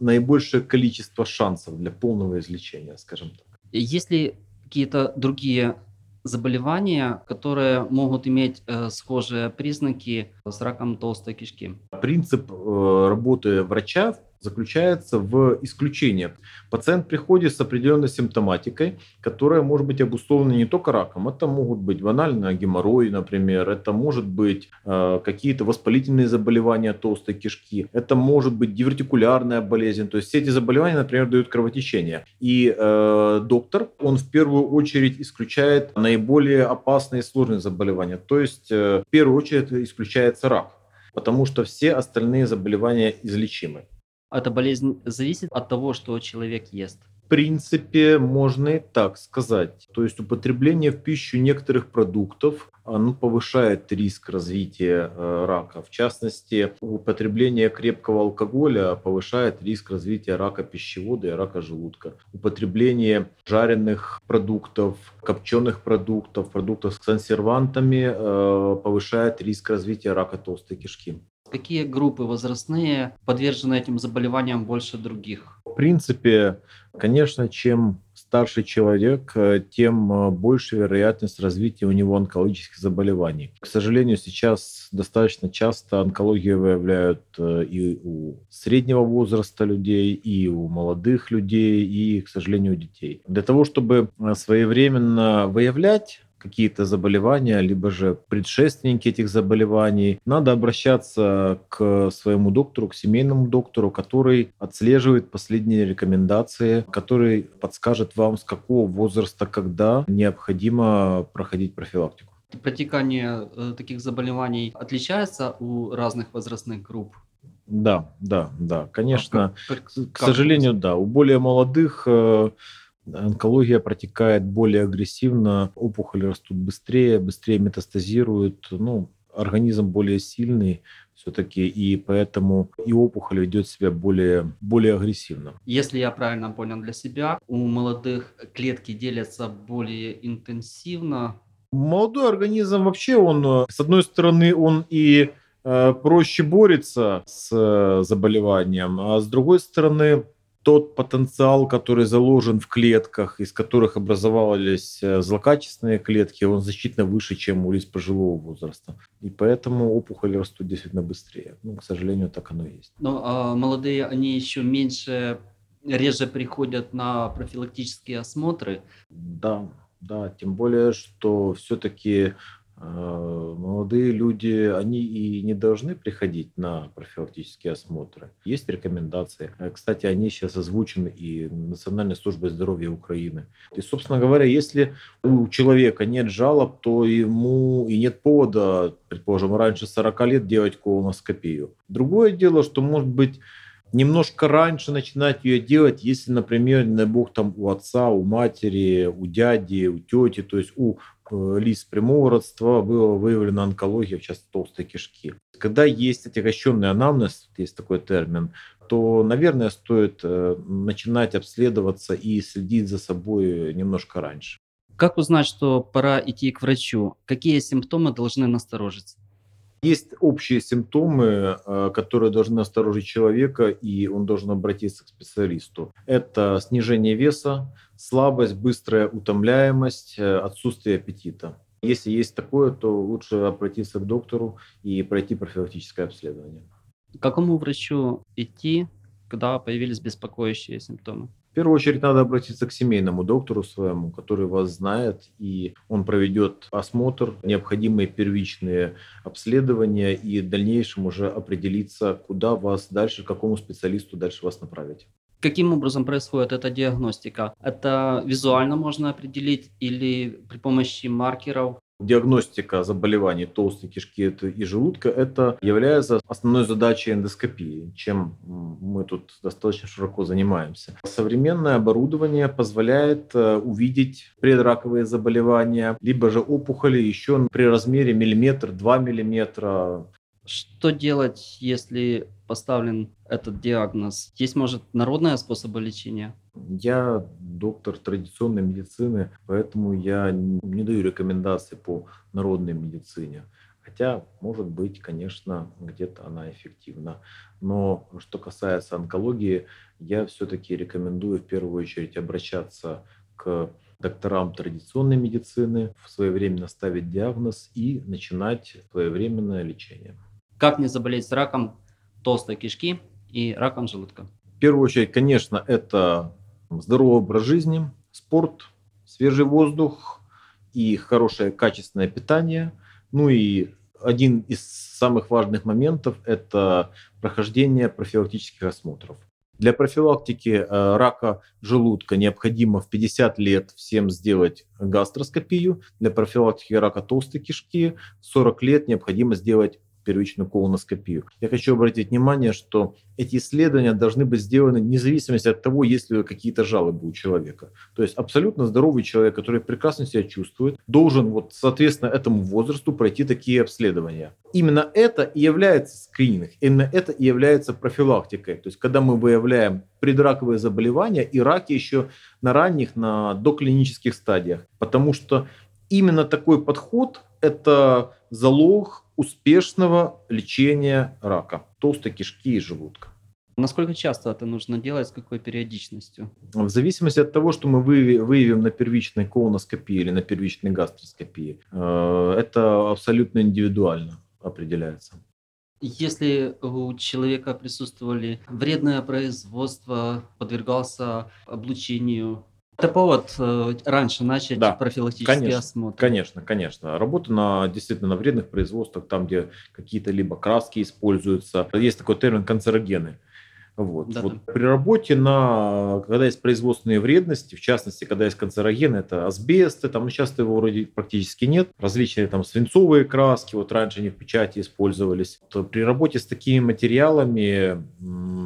наибольшее 0.00 0.62
количество 0.62 1.26
шансов 1.26 1.78
для 1.78 1.90
полного 1.90 2.38
излечения, 2.38 2.96
скажем 2.96 3.30
так. 3.30 3.60
Есть 3.72 4.10
ли 4.10 4.36
какие-то 4.64 5.12
другие 5.16 5.76
заболевания, 6.22 7.22
которые 7.28 7.84
могут 7.84 8.26
иметь 8.26 8.62
э, 8.66 8.88
схожие 8.88 9.50
признаки 9.50 10.32
с 10.48 10.62
раком 10.62 10.96
толстой 10.96 11.34
кишки? 11.34 11.76
Принцип 12.00 12.50
э, 12.50 13.06
работы 13.10 13.62
врача 13.62 14.16
заключается 14.44 15.18
в 15.18 15.58
исключении. 15.62 16.30
Пациент 16.70 17.08
приходит 17.08 17.56
с 17.56 17.60
определенной 17.60 18.08
симптоматикой, 18.08 18.98
которая 19.20 19.62
может 19.62 19.86
быть 19.86 20.00
обусловлена 20.00 20.54
не 20.54 20.66
только 20.66 20.92
раком. 20.92 21.28
Это 21.28 21.46
могут 21.46 21.78
быть 21.78 22.02
банально 22.02 22.54
геморрой, 22.54 23.10
например. 23.10 23.68
Это 23.70 23.92
может 23.92 24.26
быть 24.26 24.68
э, 24.84 25.20
какие-то 25.24 25.64
воспалительные 25.64 26.28
заболевания 26.28 26.92
толстой 26.92 27.34
кишки. 27.34 27.86
Это 27.92 28.14
может 28.14 28.52
быть 28.52 28.74
дивертикулярная 28.74 29.60
болезнь. 29.60 30.08
То 30.08 30.18
есть 30.18 30.28
все 30.28 30.38
эти 30.38 30.50
заболевания, 30.50 30.96
например, 30.96 31.26
дают 31.26 31.48
кровотечение. 31.48 32.24
И 32.40 32.74
э, 32.76 33.40
доктор, 33.44 33.88
он 33.98 34.16
в 34.18 34.30
первую 34.30 34.68
очередь 34.68 35.20
исключает 35.20 35.96
наиболее 35.96 36.64
опасные 36.64 37.20
и 37.20 37.24
сложные 37.24 37.60
заболевания. 37.60 38.18
То 38.18 38.40
есть 38.40 38.70
э, 38.70 39.02
в 39.06 39.10
первую 39.10 39.36
очередь 39.36 39.72
исключается 39.72 40.48
рак 40.48 40.70
потому 41.14 41.46
что 41.46 41.64
все 41.64 41.92
остальные 41.92 42.46
заболевания 42.46 43.14
излечимы. 43.22 43.84
Эта 44.30 44.50
болезнь 44.50 45.00
зависит 45.04 45.50
от 45.52 45.68
того, 45.68 45.92
что 45.92 46.18
человек 46.18 46.68
ест. 46.72 47.00
В 47.24 47.28
принципе, 47.28 48.18
можно 48.18 48.68
и 48.68 48.78
так 48.80 49.16
сказать. 49.16 49.88
То 49.94 50.02
есть 50.02 50.20
употребление 50.20 50.90
в 50.90 51.02
пищу 51.02 51.38
некоторых 51.38 51.86
продуктов 51.86 52.70
оно 52.84 53.14
повышает 53.14 53.90
риск 53.92 54.28
развития 54.28 55.10
э, 55.10 55.44
рака. 55.46 55.80
В 55.80 55.88
частности, 55.88 56.74
употребление 56.80 57.70
крепкого 57.70 58.20
алкоголя 58.20 58.94
повышает 58.94 59.62
риск 59.62 59.90
развития 59.90 60.36
рака 60.36 60.62
пищевода 60.62 61.28
и 61.28 61.30
рака 61.30 61.62
желудка. 61.62 62.14
Употребление 62.34 63.30
жареных 63.46 64.20
продуктов, 64.26 64.98
копченых 65.22 65.80
продуктов, 65.80 66.50
продуктов 66.50 66.92
с 66.94 66.98
консервантами 66.98 68.12
э, 68.14 68.76
повышает 68.82 69.40
риск 69.40 69.70
развития 69.70 70.12
рака 70.12 70.36
толстой 70.36 70.76
кишки. 70.76 71.22
Какие 71.54 71.84
группы 71.84 72.24
возрастные 72.24 73.16
подвержены 73.26 73.78
этим 73.78 74.00
заболеваниям 74.00 74.64
больше 74.64 74.98
других? 74.98 75.60
В 75.64 75.74
принципе, 75.74 76.58
конечно, 76.98 77.48
чем 77.48 78.00
старше 78.12 78.64
человек, 78.64 79.30
э, 79.36 79.62
тем 79.70 80.12
э, 80.12 80.30
больше 80.30 80.74
вероятность 80.74 81.38
развития 81.38 81.86
у 81.86 81.92
него 81.92 82.16
онкологических 82.16 82.76
заболеваний. 82.76 83.52
К 83.60 83.66
сожалению, 83.66 84.16
сейчас 84.16 84.88
достаточно 84.90 85.48
часто 85.48 86.00
онкологию 86.00 86.58
выявляют 86.58 87.22
э, 87.38 87.62
и 87.62 88.00
у 88.02 88.40
среднего 88.50 89.04
возраста 89.04 89.64
людей, 89.64 90.12
и 90.12 90.48
у 90.48 90.66
молодых 90.66 91.30
людей, 91.30 91.86
и, 91.86 92.20
к 92.20 92.28
сожалению, 92.28 92.72
у 92.72 92.76
детей. 92.76 93.22
Для 93.28 93.42
того, 93.42 93.64
чтобы 93.64 94.10
своевременно 94.34 95.46
выявлять 95.46 96.23
какие-то 96.44 96.84
заболевания, 96.84 97.58
либо 97.60 97.90
же 97.90 98.18
предшественники 98.28 99.08
этих 99.08 99.30
заболеваний, 99.30 100.20
надо 100.26 100.52
обращаться 100.52 101.58
к 101.70 102.10
своему 102.10 102.50
доктору, 102.50 102.88
к 102.88 102.94
семейному 102.94 103.48
доктору, 103.48 103.90
который 103.90 104.52
отслеживает 104.58 105.30
последние 105.30 105.86
рекомендации, 105.86 106.84
который 106.90 107.44
подскажет 107.60 108.16
вам, 108.16 108.36
с 108.36 108.44
какого 108.44 108.86
возраста, 108.86 109.46
когда 109.46 110.04
необходимо 110.06 111.26
проходить 111.32 111.74
профилактику. 111.74 112.34
Протекание 112.62 113.48
э, 113.56 113.74
таких 113.76 114.00
заболеваний 114.00 114.72
отличается 114.74 115.56
у 115.60 115.90
разных 115.90 116.26
возрастных 116.34 116.82
групп? 116.82 117.16
Да, 117.66 118.12
да, 118.20 118.50
да, 118.60 118.88
конечно. 118.92 119.44
А 119.44 119.74
как, 119.74 119.84
как, 119.84 120.12
к 120.12 120.18
сожалению, 120.18 120.74
да. 120.74 120.94
У 120.94 121.06
более 121.06 121.38
молодых 121.38 122.04
э, 122.06 122.50
Онкология 123.12 123.80
протекает 123.80 124.44
более 124.44 124.84
агрессивно, 124.84 125.72
опухоли 125.74 126.26
растут 126.26 126.56
быстрее, 126.56 127.18
быстрее 127.18 127.58
метастазируют, 127.58 128.68
ну, 128.70 129.10
организм 129.34 129.88
более 129.88 130.18
сильный 130.18 130.82
все-таки, 131.14 131.66
и 131.66 131.96
поэтому 131.96 132.70
и 132.84 132.92
опухоль 132.92 133.40
ведет 133.40 133.68
себя 133.68 133.90
более, 133.90 134.52
более 134.60 134.96
агрессивно. 134.96 135.54
Если 135.64 135.98
я 135.98 136.10
правильно 136.10 136.50
понял 136.50 136.80
для 136.80 136.92
себя, 136.92 137.38
у 137.46 137.56
молодых 137.56 138.34
клетки 138.52 138.92
делятся 138.92 139.48
более 139.48 140.26
интенсивно. 140.26 141.36
Молодой 141.72 142.28
организм 142.28 142.84
вообще, 142.84 143.16
он, 143.16 143.66
с 143.68 143.80
одной 143.80 144.02
стороны, 144.02 144.54
он 144.54 144.84
и 144.90 145.30
э, 145.64 145.94
проще 146.02 146.42
борется 146.42 147.22
с 147.26 147.50
э, 147.52 148.02
заболеванием, 148.04 149.00
а 149.00 149.20
с 149.20 149.26
другой 149.26 149.60
стороны, 149.60 150.24
тот 150.64 150.94
потенциал, 150.96 151.68
который 151.68 152.06
заложен 152.06 152.58
в 152.58 152.66
клетках, 152.66 153.38
из 153.38 153.52
которых 153.52 153.96
образовались 153.96 155.02
э, 155.02 155.20
злокачественные 155.20 155.98
клетки, 155.98 156.44
он 156.44 156.60
значительно 156.60 157.04
выше, 157.04 157.36
чем 157.36 157.66
у 157.66 157.72
лиц 157.72 157.84
пожилого 157.84 158.38
возраста. 158.38 158.96
И 159.20 159.30
поэтому 159.30 159.94
опухоли 159.94 160.38
растут 160.38 160.66
действительно 160.66 161.02
быстрее. 161.02 161.56
Ну, 161.62 161.76
к 161.76 161.84
сожалению, 161.84 162.30
так 162.30 162.50
оно 162.50 162.66
и 162.66 162.76
есть. 162.76 162.92
Но 162.98 163.22
а 163.24 163.54
молодые, 163.54 164.06
они 164.06 164.34
еще 164.34 164.62
меньше, 164.62 165.38
реже 165.86 166.26
приходят 166.26 166.94
на 166.94 167.28
профилактические 167.28 168.20
осмотры. 168.20 168.80
Да, 169.10 169.68
да, 170.00 170.30
тем 170.40 170.54
более, 170.54 170.92
что 170.92 171.52
все-таки 171.52 172.34
молодые 172.76 174.12
люди, 174.12 174.72
они 174.74 175.00
и 175.00 175.42
не 175.42 175.54
должны 175.54 175.94
приходить 175.94 176.56
на 176.56 176.88
профилактические 176.94 177.74
осмотры. 177.74 178.30
Есть 178.44 178.68
рекомендации. 178.68 179.52
Э, 179.58 179.70
кстати, 179.70 180.06
они 180.06 180.28
сейчас 180.30 180.56
озвучены 180.56 181.08
и 181.08 181.48
Национальной 181.48 182.16
службой 182.16 182.50
здоровья 182.50 182.90
Украины. 182.90 183.46
И, 183.76 183.80
собственно 183.80 184.18
говоря, 184.18 184.44
если 184.44 184.94
у 185.22 185.46
человека 185.48 186.04
нет 186.04 186.30
жалоб, 186.30 186.80
то 186.80 187.04
ему 187.04 187.86
и 187.88 187.98
нет 187.98 188.22
повода, 188.22 188.94
предположим, 189.08 189.54
раньше 189.54 189.86
40 189.86 190.20
лет 190.26 190.46
делать 190.46 190.76
колоноскопию. 190.76 191.74
Другое 191.88 192.32
дело, 192.32 192.62
что, 192.62 192.82
может 192.82 193.08
быть, 193.08 193.38
немножко 193.92 194.48
раньше 194.48 194.90
начинать 194.90 195.44
ее 195.44 195.60
делать, 195.60 196.02
если, 196.02 196.32
например, 196.32 196.84
не 196.84 197.06
бог, 197.06 197.32
там 197.32 197.54
у 197.56 197.70
отца, 197.70 198.08
у 198.08 198.24
матери, 198.24 199.06
у 199.06 199.26
дяди, 199.26 199.86
у 199.86 200.00
тети, 200.00 200.42
то 200.42 200.58
есть 200.58 200.72
у 200.74 200.98
Э, 200.98 201.13
лиц 201.30 201.84
прямого 201.84 202.30
родства 202.30 202.82
была 202.82 203.14
выявлена 203.14 203.64
онкология, 203.64 204.18
в 204.18 204.22
частности, 204.22 204.52
толстой 204.52 204.84
кишки. 204.84 205.34
Когда 205.58 205.84
есть 205.84 206.26
отягощенный 206.26 206.90
анамнез, 206.90 207.50
есть 207.56 207.76
такой 207.76 208.00
термин, 208.00 208.52
то, 208.88 209.22
наверное, 209.22 209.70
стоит 209.70 210.20
э, 210.22 210.56
начинать 210.66 211.34
обследоваться 211.34 212.14
и 212.14 212.40
следить 212.40 212.88
за 212.88 212.98
собой 212.98 213.72
немножко 213.72 214.20
раньше. 214.20 214.58
Как 214.96 215.18
узнать, 215.18 215.46
что 215.46 215.80
пора 215.80 216.20
идти 216.24 216.52
к 216.52 216.62
врачу? 216.62 217.16
Какие 217.24 217.58
симптомы 217.58 218.12
должны 218.12 218.46
насторожиться? 218.46 219.18
Есть 219.84 220.14
общие 220.20 220.60
симптомы, 220.60 221.58
э, 221.66 221.90
которые 221.94 222.30
должны 222.30 222.56
насторожить 222.56 223.04
человека, 223.04 223.68
и 223.68 224.06
он 224.06 224.24
должен 224.24 224.50
обратиться 224.50 225.04
к 225.04 225.08
специалисту. 225.08 225.92
Это 226.06 226.58
снижение 226.62 227.14
веса, 227.14 227.74
слабость, 227.96 228.56
быстрая 228.56 229.08
утомляемость, 229.08 230.18
э, 230.18 230.38
отсутствие 230.38 230.96
аппетита. 230.96 231.58
Если 231.82 232.10
есть 232.10 232.34
такое, 232.34 232.70
то 232.70 232.98
лучше 232.98 233.36
обратиться 233.36 234.00
к 234.00 234.06
доктору 234.06 234.56
и 234.82 235.02
пройти 235.02 235.34
профилактическое 235.34 236.06
обследование. 236.06 236.62
К 237.14 237.20
какому 237.20 237.58
врачу 237.58 238.22
идти, 238.36 238.88
когда 239.28 239.58
появились 239.58 240.00
беспокоящие 240.00 240.80
симптомы? 240.80 241.28
В 241.54 241.56
первую 241.56 241.76
очередь 241.76 242.02
надо 242.02 242.22
обратиться 242.22 242.66
к 242.66 242.72
семейному 242.72 243.22
доктору 243.22 243.62
своему, 243.62 244.10
который 244.10 244.46
вас 244.46 244.70
знает, 244.70 245.30
и 245.38 245.74
он 245.88 246.04
проведет 246.04 246.66
осмотр, 246.72 247.34
необходимые 247.44 248.08
первичные 248.08 248.96
обследования, 249.22 250.14
и 250.14 250.40
в 250.40 250.50
дальнейшем 250.50 251.06
уже 251.06 251.28
определиться, 251.28 252.14
куда 252.26 252.56
вас 252.56 252.88
дальше, 252.90 253.22
к 253.22 253.28
какому 253.28 253.56
специалисту 253.56 254.16
дальше 254.16 254.44
вас 254.44 254.60
направить. 254.60 255.06
Каким 255.38 255.72
образом 255.72 256.04
происходит 256.04 256.50
эта 256.50 256.70
диагностика? 256.70 257.54
Это 257.62 258.24
визуально 258.26 258.74
можно 258.74 259.10
определить 259.10 259.70
или 259.78 260.40
при 260.48 260.58
помощи 260.58 261.06
маркеров? 261.06 261.78
Диагностика 262.00 262.82
заболеваний 262.82 263.46
толстой 263.46 263.88
кишки 263.88 264.28
и 264.28 264.64
желудка– 264.64 265.08
это 265.10 265.56
является 265.62 266.20
основной 266.26 266.64
задачей 266.64 267.12
эндоскопии, 267.12 267.92
чем 267.94 268.36
мы 268.42 269.04
тут 269.04 269.38
достаточно 269.42 269.86
широко 269.86 270.24
занимаемся. 270.24 270.96
Современное 271.04 271.76
оборудование 271.76 272.48
позволяет 272.48 273.34
э, 273.34 273.56
увидеть 273.56 274.32
предраковые 274.40 275.04
заболевания, 275.04 275.96
либо 276.00 276.30
же 276.30 276.40
опухоли 276.40 276.98
еще 276.98 277.48
при 277.50 277.64
размере 277.64 278.12
миллиметр-два 278.12 278.98
миллиметра. 278.98 280.06
Что 280.46 280.90
делать, 280.90 281.56
если 281.60 282.28
поставлен 282.46 283.10
этот 283.24 283.60
диагноз? 283.60 284.32
Есть, 284.36 284.56
может, 284.56 284.82
народные 284.92 285.38
способы 285.38 285.80
лечения? 285.80 286.34
Я 286.68 287.26
доктор 287.40 287.96
традиционной 287.96 288.62
медицины, 288.62 289.30
поэтому 289.46 289.94
я 289.94 290.30
не 290.32 290.82
даю 290.82 291.02
рекомендаций 291.02 291.78
по 291.78 292.06
народной 292.32 292.74
медицине. 292.74 293.44
Хотя, 293.80 294.24
может 294.40 294.66
быть, 294.66 295.00
конечно, 295.00 295.70
где-то 295.80 296.26
она 296.26 296.50
эффективна. 296.50 297.20
Но 297.60 298.08
что 298.18 298.38
касается 298.38 298.96
онкологии, 298.96 299.66
я 299.98 300.26
все-таки 300.26 300.76
рекомендую 300.76 301.38
в 301.38 301.46
первую 301.46 301.82
очередь 301.82 302.16
обращаться 302.16 303.04
к 303.36 303.70
докторам 303.98 304.52
традиционной 304.52 305.16
медицины, 305.16 305.94
своевременно 306.06 306.66
ставить 306.68 307.10
диагноз 307.10 307.70
и 307.74 308.02
начинать 308.06 308.76
своевременное 308.90 309.62
лечение. 309.62 310.16
Как 310.64 310.78
не 310.78 310.86
заболеть 310.86 311.30
раком 311.30 311.76
толстой 312.22 312.56
кишки 312.56 312.98
и 313.30 313.52
раком 313.52 313.86
желудка? 313.86 314.26
В 314.56 314.58
первую 314.58 314.84
очередь, 314.84 315.12
конечно, 315.12 315.62
это 315.66 316.32
здоровый 316.70 317.18
образ 317.18 317.42
жизни, 317.42 317.90
спорт, 318.12 318.70
свежий 319.04 319.44
воздух 319.44 320.22
и 320.72 320.96
хорошее 320.96 321.52
качественное 321.52 322.08
питание. 322.08 322.72
Ну 323.12 323.28
и 323.28 323.74
один 324.00 324.40
из 324.48 324.66
самых 324.66 325.28
важных 325.28 325.66
моментов– 325.66 326.16
это 326.24 326.92
прохождение 327.20 327.90
профилактических 327.90 328.62
осмотров. 328.62 329.18
Для 329.58 329.74
профилактики 329.74 330.48
э, 330.48 330.96
рака 330.96 331.42
желудка 331.60 332.16
необходимо 332.16 332.80
в 332.80 332.88
50 332.88 333.38
лет 333.38 333.72
всем 333.76 334.08
сделать 334.08 334.64
гастроскопию. 334.80 335.82
Для 336.00 336.10
профилактики 336.10 336.72
рака 336.72 337.02
толстой 337.02 337.42
кишки 337.42 337.96
в 338.22 338.24
40 338.24 338.62
лет 338.62 338.88
необходимо 338.88 339.34
сделать 339.34 339.78
первичную 340.04 340.48
колоноскопию. 340.48 341.24
Я 341.40 341.48
хочу 341.48 341.74
обратить 341.74 342.10
внимание, 342.10 342.52
что 342.52 342.94
эти 343.16 343.36
исследования 343.36 343.92
должны 343.92 344.24
быть 344.24 344.40
сделаны 344.40 344.80
вне 344.80 344.98
зависимости 344.98 345.48
от 345.48 345.62
того, 345.62 345.84
есть 345.84 346.10
ли 346.10 346.22
какие-то 346.22 346.64
жалобы 346.64 347.08
у 347.08 347.12
человека. 347.12 347.70
То 347.94 348.02
есть 348.02 348.14
абсолютно 348.14 348.66
здоровый 348.66 349.02
человек, 349.02 349.34
который 349.34 349.60
прекрасно 349.60 350.06
себя 350.06 350.22
чувствует, 350.22 350.76
должен 350.86 351.30
вот 351.30 351.52
соответственно 351.52 352.10
этому 352.10 352.42
возрасту 352.42 352.92
пройти 352.92 353.24
такие 353.24 353.62
обследования. 353.62 354.34
Именно 354.52 354.90
это 354.94 355.22
и 355.22 355.40
является 355.40 355.96
скрининг, 356.04 356.50
именно 356.60 356.88
это 356.92 357.12
и 357.12 357.24
является 357.24 357.72
профилактикой. 357.72 358.56
То 358.56 358.68
есть 358.68 358.78
когда 358.78 359.00
мы 359.00 359.16
выявляем 359.16 359.82
предраковые 360.00 360.58
заболевания 360.58 361.22
и 361.22 361.40
раки 361.40 361.72
еще 361.72 362.10
на 362.42 362.52
ранних, 362.52 362.94
на 362.94 363.34
доклинических 363.34 364.14
стадиях. 364.14 364.66
Потому 364.78 365.12
что 365.12 365.46
именно 365.88 366.24
такой 366.24 366.62
подход– 366.62 367.22
это 367.44 368.16
залог 368.30 369.04
успешного 369.16 370.20
лечения 370.28 371.18
рака 371.20 371.66
толстой 371.78 372.12
кишки 372.12 372.54
и 372.56 372.60
желудка. 372.60 373.08
Насколько 373.56 373.94
часто 373.94 374.30
это 374.30 374.46
нужно 374.46 374.78
делать, 374.78 375.06
с 375.06 375.12
какой 375.12 375.38
периодичностью? 375.38 376.30
В 376.54 376.68
зависимости 376.68 377.20
от 377.20 377.32
того, 377.32 377.52
что 377.52 377.68
мы 377.68 377.82
выявим 377.82 378.62
на 378.62 378.70
первичной 378.70 379.26
колоноскопии 379.26 379.96
или 379.96 380.10
на 380.10 380.22
первичной 380.22 380.72
гастроскопии, 380.72 381.60
э, 381.70 382.34
это 382.36 382.90
абсолютно 382.90 383.40
индивидуально 383.40 384.18
определяется. 384.40 385.14
Если 385.80 386.56
у 386.62 386.94
человека 386.94 387.54
присутствовали 387.54 388.40
вредное 388.48 389.02
производство, 389.02 390.24
подвергался 390.38 391.30
облучению, 391.46 392.44
это 392.76 392.88
повод 392.88 393.34
э, 393.38 393.74
раньше 393.84 394.24
начать 394.24 394.58
да, 394.58 394.72
профилактический 394.72 395.32
конечно, 395.32 395.58
осмотр. 395.58 395.96
Конечно, 395.98 396.42
конечно. 396.42 396.98
Работа 396.98 397.32
на 397.32 397.68
действительно 397.68 398.08
на 398.10 398.16
вредных 398.16 398.48
производствах, 398.48 399.06
там, 399.06 399.26
где 399.26 399.50
какие-то 399.72 400.10
либо 400.10 400.36
краски 400.36 400.82
используются. 400.82 401.68
Есть 401.72 401.98
такой 401.98 402.16
термин 402.16 402.44
канцерогены. 402.44 403.18
Вот. 403.76 404.10
Да, 404.10 404.22
вот 404.22 404.44
При 404.46 404.62
работе 404.62 405.16
на, 405.16 406.02
когда 406.06 406.26
есть 406.26 406.40
производственные 406.40 407.00
вредности, 407.00 407.56
в 407.56 407.60
частности, 407.60 408.04
когда 408.04 408.24
есть 408.24 408.36
канцерогены, 408.36 408.98
это 408.98 409.26
асбесты, 409.26 409.88
там 409.88 410.04
ну, 410.04 410.10
часто 410.10 410.42
его 410.42 410.56
вроде 410.56 410.86
практически 410.86 411.46
нет, 411.46 411.70
различные 411.78 412.28
там 412.28 412.44
свинцовые 412.44 413.04
краски, 413.04 413.56
вот 413.56 413.72
раньше 413.72 413.98
они 413.98 414.10
в 414.10 414.14
печати 414.14 414.60
использовались. 414.60 415.40
То 415.48 415.64
при 415.64 415.80
работе 415.80 416.20
с 416.20 416.26
такими 416.26 416.60
материалами, 416.60 417.82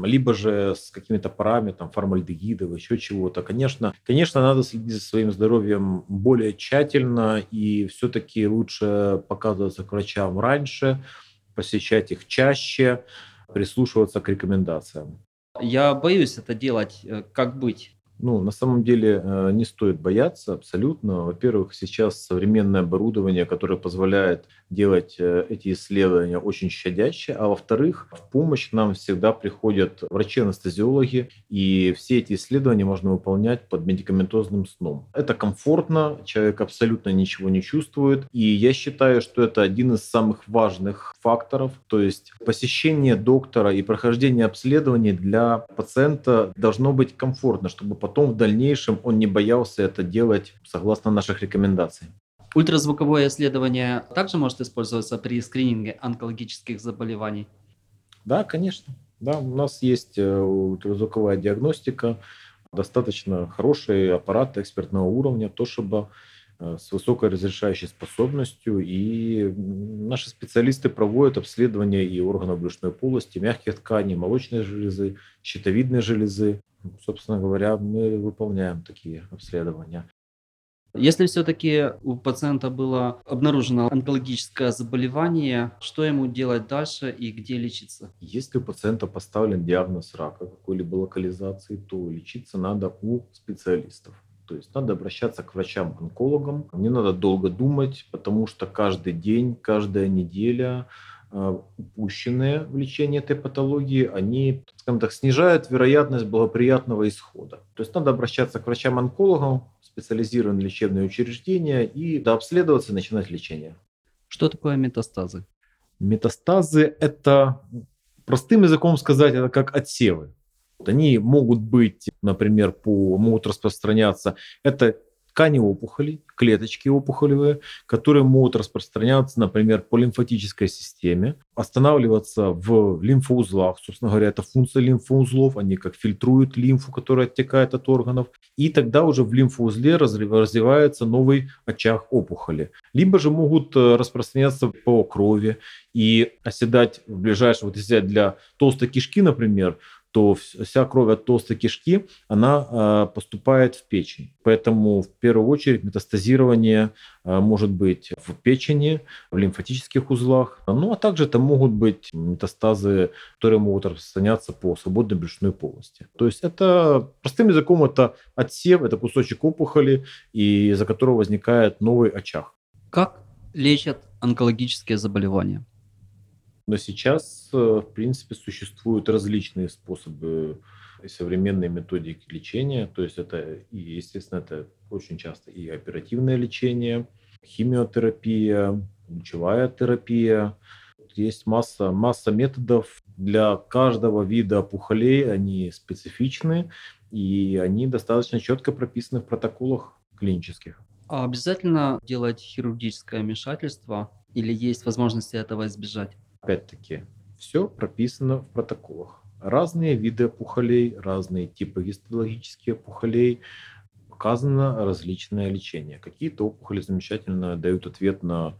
либо 0.06 0.32
же 0.32 0.74
с 0.74 0.90
какими-то 0.90 1.28
парами, 1.28 1.72
там, 1.72 1.90
формальдегидов, 1.90 2.74
еще 2.74 2.96
чего-то, 2.96 3.42
конечно, 3.42 3.92
конечно, 4.06 4.40
надо 4.40 4.62
следить 4.62 4.94
за 4.94 5.00
своим 5.00 5.30
здоровьем 5.30 6.04
более 6.08 6.54
тщательно 6.54 7.42
и 7.50 7.86
все-таки 7.88 8.46
лучше 8.46 9.22
показываться 9.28 9.84
к 9.84 9.92
врачам 9.92 10.40
раньше, 10.40 11.02
посещать 11.54 12.12
их 12.12 12.26
чаще, 12.26 13.02
прислушиваться 13.52 14.20
к 14.20 14.28
рекомендациям. 14.28 15.24
Я 15.60 15.94
боюсь 15.94 16.38
это 16.38 16.54
делать. 16.54 17.00
Э, 17.04 17.22
как 17.22 17.58
быть? 17.58 17.97
Ну, 18.18 18.40
на 18.42 18.50
самом 18.50 18.82
деле 18.82 19.20
э, 19.22 19.50
не 19.52 19.64
стоит 19.64 20.00
бояться 20.00 20.54
абсолютно. 20.54 21.22
Во-первых, 21.22 21.74
сейчас 21.74 22.20
современное 22.20 22.80
оборудование, 22.80 23.46
которое 23.46 23.76
позволяет 23.76 24.46
делать 24.70 25.16
э, 25.18 25.46
эти 25.48 25.72
исследования 25.72 26.38
очень 26.38 26.70
щадяще, 26.70 27.32
а 27.32 27.48
во-вторых, 27.48 28.08
в 28.10 28.30
помощь 28.30 28.70
нам 28.72 28.94
всегда 28.94 29.32
приходят 29.32 30.02
врачи-анестезиологи, 30.10 31.30
и 31.48 31.94
все 31.96 32.18
эти 32.18 32.34
исследования 32.34 32.84
можно 32.84 33.12
выполнять 33.12 33.68
под 33.68 33.86
медикаментозным 33.86 34.66
сном. 34.66 35.06
Это 35.14 35.34
комфортно, 35.34 36.18
человек 36.24 36.60
абсолютно 36.60 37.10
ничего 37.10 37.48
не 37.48 37.62
чувствует, 37.62 38.26
и 38.32 38.42
я 38.42 38.72
считаю, 38.72 39.22
что 39.22 39.42
это 39.42 39.62
один 39.62 39.94
из 39.94 40.04
самых 40.04 40.46
важных 40.48 41.14
факторов, 41.20 41.72
то 41.86 42.00
есть 42.00 42.32
посещение 42.44 43.16
доктора 43.16 43.72
и 43.72 43.82
прохождение 43.82 44.44
обследований 44.44 45.12
для 45.12 45.58
пациента 45.76 46.52
должно 46.56 46.92
быть 46.92 47.16
комфортно, 47.16 47.68
чтобы 47.68 47.94
потом 48.08 48.32
в 48.32 48.36
дальнейшем 48.36 48.98
он 49.02 49.18
не 49.18 49.26
боялся 49.26 49.82
это 49.82 50.02
делать 50.02 50.54
согласно 50.64 51.10
наших 51.10 51.42
рекомендаций. 51.42 52.08
Ультразвуковое 52.54 53.28
исследование 53.28 54.02
также 54.14 54.38
может 54.38 54.62
использоваться 54.62 55.18
при 55.18 55.40
скрининге 55.42 55.98
онкологических 56.00 56.80
заболеваний? 56.80 57.46
Да, 58.24 58.44
конечно. 58.44 58.94
Да, 59.20 59.38
у 59.38 59.54
нас 59.54 59.82
есть 59.82 60.18
э, 60.18 60.40
ультразвуковая 60.40 61.36
диагностика, 61.36 62.16
достаточно 62.72 63.46
хорошие 63.46 64.14
аппараты 64.14 64.62
экспертного 64.62 65.04
уровня, 65.04 65.50
то 65.50 65.66
чтобы 65.66 66.08
с 66.60 66.90
высокой 66.92 67.28
разрешающей 67.28 67.88
способностью. 67.88 68.80
И 68.80 69.52
наши 69.52 70.30
специалисты 70.30 70.88
проводят 70.88 71.38
обследования 71.38 72.04
и 72.04 72.20
органов 72.20 72.60
брюшной 72.60 72.92
полости, 72.92 73.38
мягких 73.38 73.76
тканей, 73.76 74.16
молочной 74.16 74.62
железы, 74.62 75.16
щитовидной 75.42 76.02
железы. 76.02 76.60
Собственно 77.04 77.38
говоря, 77.38 77.76
мы 77.76 78.18
выполняем 78.18 78.82
такие 78.82 79.26
обследования. 79.30 80.08
Если 80.94 81.26
все-таки 81.26 81.90
у 82.02 82.16
пациента 82.16 82.70
было 82.70 83.20
обнаружено 83.26 83.88
онкологическое 83.90 84.72
заболевание, 84.72 85.72
что 85.80 86.02
ему 86.02 86.26
делать 86.26 86.66
дальше 86.66 87.14
и 87.16 87.30
где 87.30 87.58
лечиться? 87.58 88.10
Если 88.20 88.58
у 88.58 88.62
пациента 88.62 89.06
поставлен 89.06 89.64
диагноз 89.64 90.14
рака 90.14 90.46
какой-либо 90.46 90.96
локализации, 90.96 91.76
то 91.76 92.10
лечиться 92.10 92.58
надо 92.58 92.96
у 93.02 93.26
специалистов. 93.32 94.14
То 94.48 94.56
есть 94.56 94.74
надо 94.74 94.94
обращаться 94.94 95.42
к 95.42 95.54
врачам-онкологам. 95.54 96.70
Не 96.72 96.88
надо 96.88 97.12
долго 97.12 97.50
думать, 97.50 98.06
потому 98.10 98.46
что 98.46 98.66
каждый 98.66 99.12
день, 99.12 99.54
каждая 99.54 100.08
неделя 100.08 100.88
а, 101.30 101.62
упущенные 101.76 102.60
в 102.60 102.74
лечении 102.78 103.18
этой 103.18 103.36
патологии, 103.36 104.06
они, 104.06 104.64
скажем 104.76 105.00
так, 105.00 105.12
снижают 105.12 105.70
вероятность 105.70 106.24
благоприятного 106.24 107.06
исхода. 107.06 107.58
То 107.74 107.82
есть 107.82 107.94
надо 107.94 108.10
обращаться 108.10 108.58
к 108.58 108.66
врачам-онкологам, 108.66 109.68
специализированные 109.82 110.64
лечебные 110.64 111.04
учреждения 111.04 111.84
и 111.84 112.18
дообследоваться 112.18 112.92
и 112.92 112.94
начинать 112.94 113.30
лечение. 113.30 113.76
Что 114.28 114.48
такое 114.48 114.76
метастазы? 114.76 115.44
Метастазы– 115.98 116.96
это, 117.00 117.60
простым 118.24 118.62
языком 118.62 118.96
сказать, 118.96 119.34
это 119.34 119.50
как 119.50 119.76
отсевы. 119.76 120.32
Они 120.84 121.18
могут 121.18 121.60
быть, 121.60 122.08
например, 122.22 122.72
по, 122.72 123.18
могут 123.18 123.46
распространяться. 123.46 124.36
Это 124.62 124.96
ткани 125.38 125.60
опухолей, 125.60 126.20
клеточки 126.34 126.88
опухолевые, 126.88 127.60
которые 127.86 128.24
могут 128.24 128.56
распространяться, 128.56 129.38
например, 129.38 129.82
по 129.82 129.96
лимфатической 129.96 130.66
системе, 130.66 131.36
останавливаться 131.54 132.50
в 132.50 133.00
лимфоузлах. 133.00 133.78
Собственно 133.80 134.10
говоря, 134.10 134.28
это 134.28 134.42
функция 134.42 134.82
лимфоузлов, 134.82 135.56
они 135.56 135.76
как 135.76 135.94
фильтруют 135.94 136.56
лимфу, 136.56 136.90
которая 136.90 137.26
оттекает 137.28 137.72
от 137.74 137.88
органов. 137.88 138.26
И 138.56 138.68
тогда 138.68 139.04
уже 139.04 139.22
в 139.22 139.32
лимфоузле 139.32 139.94
развивается 139.96 141.06
новый 141.06 141.50
очаг 141.66 142.12
опухоли. 142.12 142.72
Либо 142.92 143.20
же 143.20 143.30
могут 143.30 143.76
э, 143.76 143.94
распространяться 143.94 144.72
по 144.84 145.04
крови 145.04 145.58
и 145.94 146.32
оседать 146.42 147.00
в 147.06 147.16
ближайшем, 147.16 147.68
вот 147.68 147.76
если 147.76 148.00
для 148.00 148.36
толстой 148.56 148.88
кишки, 148.88 149.22
например, 149.22 149.78
то 150.10 150.34
вся 150.34 150.84
кровь 150.84 151.12
от 151.12 151.24
толстой 151.24 151.56
кишки, 151.56 152.06
она 152.28 152.66
а, 152.70 153.06
поступает 153.06 153.74
в 153.74 153.86
печень. 153.86 154.32
Поэтому 154.42 155.02
в 155.02 155.08
первую 155.08 155.48
очередь 155.48 155.84
метастазирование 155.84 156.90
а, 157.24 157.40
может 157.40 157.70
быть 157.70 158.12
в 158.16 158.34
печени, 158.34 159.02
в 159.30 159.36
лимфатических 159.36 160.10
узлах. 160.10 160.60
Ну, 160.66 160.92
а 160.92 160.96
также 160.96 161.24
это 161.24 161.38
могут 161.38 161.72
быть 161.72 162.10
метастазы, 162.12 163.10
которые 163.36 163.60
могут 163.60 163.86
распространяться 163.86 164.52
по 164.52 164.76
свободной 164.76 165.18
брюшной 165.18 165.52
полости. 165.52 166.06
То 166.16 166.26
есть 166.26 166.40
это, 166.40 167.10
простым 167.20 167.48
языком, 167.48 167.84
это 167.84 168.16
отсев, 168.34 168.82
это 168.82 168.96
кусочек 168.96 169.44
опухоли, 169.44 170.04
и 170.32 170.70
из-за 170.70 170.86
которого 170.86 171.18
возникает 171.18 171.80
новый 171.80 172.10
очаг. 172.10 172.52
Как 172.90 173.20
лечат 173.52 173.98
онкологические 174.20 174.96
заболевания? 174.96 175.64
Но 176.68 176.76
сейчас, 176.76 177.48
э, 177.54 177.56
в 177.56 177.94
принципе, 177.94 178.34
существуют 178.34 179.08
различные 179.08 179.70
способы 179.70 180.60
и 181.02 181.08
современные 181.08 181.70
методики 181.70 182.26
лечения. 182.28 182.86
То 182.86 183.02
есть 183.02 183.16
это, 183.16 183.54
и, 183.70 183.78
естественно, 183.78 184.40
это 184.40 184.68
очень 184.90 185.16
часто 185.16 185.50
и 185.50 185.66
оперативное 185.70 186.36
лечение, 186.36 187.08
химиотерапия, 187.42 188.86
лучевая 189.08 189.68
терапия. 189.68 190.58
Есть 191.14 191.46
масса, 191.46 191.90
масса 191.90 192.32
методов. 192.32 193.02
Для 193.16 193.56
каждого 193.56 194.22
вида 194.22 194.60
опухолей 194.60 195.32
они 195.32 195.70
специфичны, 195.70 196.70
и 197.10 197.56
они 197.56 197.86
достаточно 197.86 198.40
четко 198.40 198.72
прописаны 198.72 199.22
в 199.22 199.24
протоколах 199.24 199.98
клинических. 200.18 200.82
А 201.08 201.24
обязательно 201.24 201.98
делать 202.02 202.40
хирургическое 202.40 203.22
вмешательство 203.22 204.10
или 204.34 204.52
есть 204.52 204.84
возможности 204.84 205.36
этого 205.36 205.66
избежать? 205.66 206.14
Опять-таки, 206.48 207.04
все 207.36 207.68
прописано 207.68 208.38
в 208.38 208.48
протоколах. 208.54 209.22
Разные 209.38 209.96
виды 209.96 210.28
опухолей, 210.28 210.96
разные 210.96 211.46
типы 211.46 211.84
гистологических 211.84 212.76
опухолей, 212.76 213.40
показано 214.08 214.82
различное 214.82 215.50
лечение. 215.50 215.98
Какие-то 215.98 216.46
опухоли 216.46 216.80
замечательно 216.80 217.58
дают 217.58 217.86
ответ 217.86 218.22
на 218.22 218.56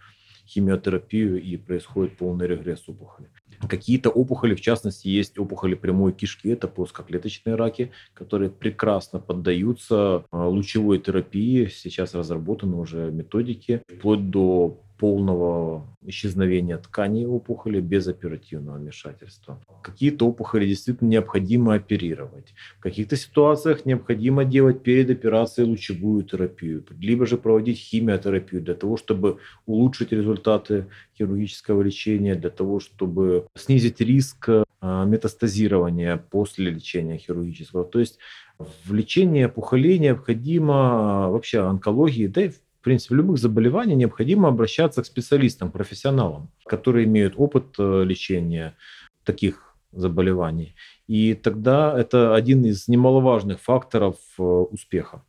химиотерапию 0.47 1.43
и 1.43 1.57
происходит 1.57 2.19
полный 2.19 2.47
регресс 2.47 2.87
опухоли. 2.91 3.31
Какие-то 3.67 4.11
опухоли, 4.11 4.55
в 4.55 4.61
частности, 4.61 5.09
есть 5.09 5.39
опухоли 5.39 5.75
прямой 5.75 6.13
кишки, 6.13 6.51
это 6.51 6.69
плоскоклеточные 6.69 7.55
раки, 7.57 7.93
которые 8.13 8.51
прекрасно 8.51 9.19
поддаются 9.19 10.27
а, 10.31 10.47
лучевой 10.47 10.99
терапии. 10.99 11.69
Сейчас 11.69 12.15
разработаны 12.15 12.77
уже 12.77 13.11
методики, 13.11 13.83
вплоть 13.89 14.29
до 14.29 14.83
полного 14.99 15.87
исчезновения 16.05 16.77
тканей 16.77 17.27
опухоли 17.27 17.81
без 17.81 18.09
оперативного 18.09 18.79
вмешательства. 18.79 19.61
Какие-то 19.83 20.27
опухоли 20.27 20.67
действительно 20.67 21.09
необходимо 21.09 21.75
оперировать. 21.75 22.53
В 22.79 22.83
каких-то 22.83 23.17
ситуациях 23.17 23.87
необходимо 23.87 24.45
делать 24.45 24.83
перед 24.83 25.11
операцией 25.11 25.69
лучевую 25.69 26.25
терапию, 26.25 26.85
либо 27.01 27.27
же 27.27 27.39
проводить 27.39 27.79
химиотерапию 27.79 28.61
для 28.61 28.75
того, 28.75 28.97
чтобы 28.97 29.39
улучшить 29.67 30.13
результаты 30.13 30.87
хирургического 31.17 31.83
лечения, 31.83 32.35
для 32.35 32.51
того, 32.51 32.81
чтобы 32.81 33.47
снизить 33.55 34.01
риск 34.01 34.49
а, 34.81 35.05
метастазирования 35.05 36.17
после 36.17 36.71
лечения 36.71 37.19
хирургического. 37.19 37.85
То 37.85 38.01
есть 38.01 38.19
в 38.59 38.93
лечении 38.93 39.45
опухолей 39.45 39.99
необходимо 39.99 41.31
вообще 41.31 41.61
онкологии, 41.61 42.27
да 42.27 42.45
и 42.45 42.49
в 42.49 42.61
в 42.81 42.85
принципе, 42.85 43.17
любых 43.17 43.39
заболеваний 43.39 43.97
необходимо 43.97 44.49
обращаться 44.49 45.03
к 45.03 45.07
специалистам, 45.07 45.73
профессионалам, 45.73 46.51
которые 46.65 47.07
имеют 47.07 47.35
опыт 47.37 47.75
э, 47.79 48.05
лечения 48.05 48.77
таких 49.25 49.75
заболеваний. 49.93 50.75
И 51.07 51.35
тогда 51.35 51.99
это 51.99 52.35
один 52.35 52.65
из 52.65 52.87
немаловажных 52.89 53.61
факторов 53.61 54.17
э, 54.39 54.43
успеха. 54.43 55.25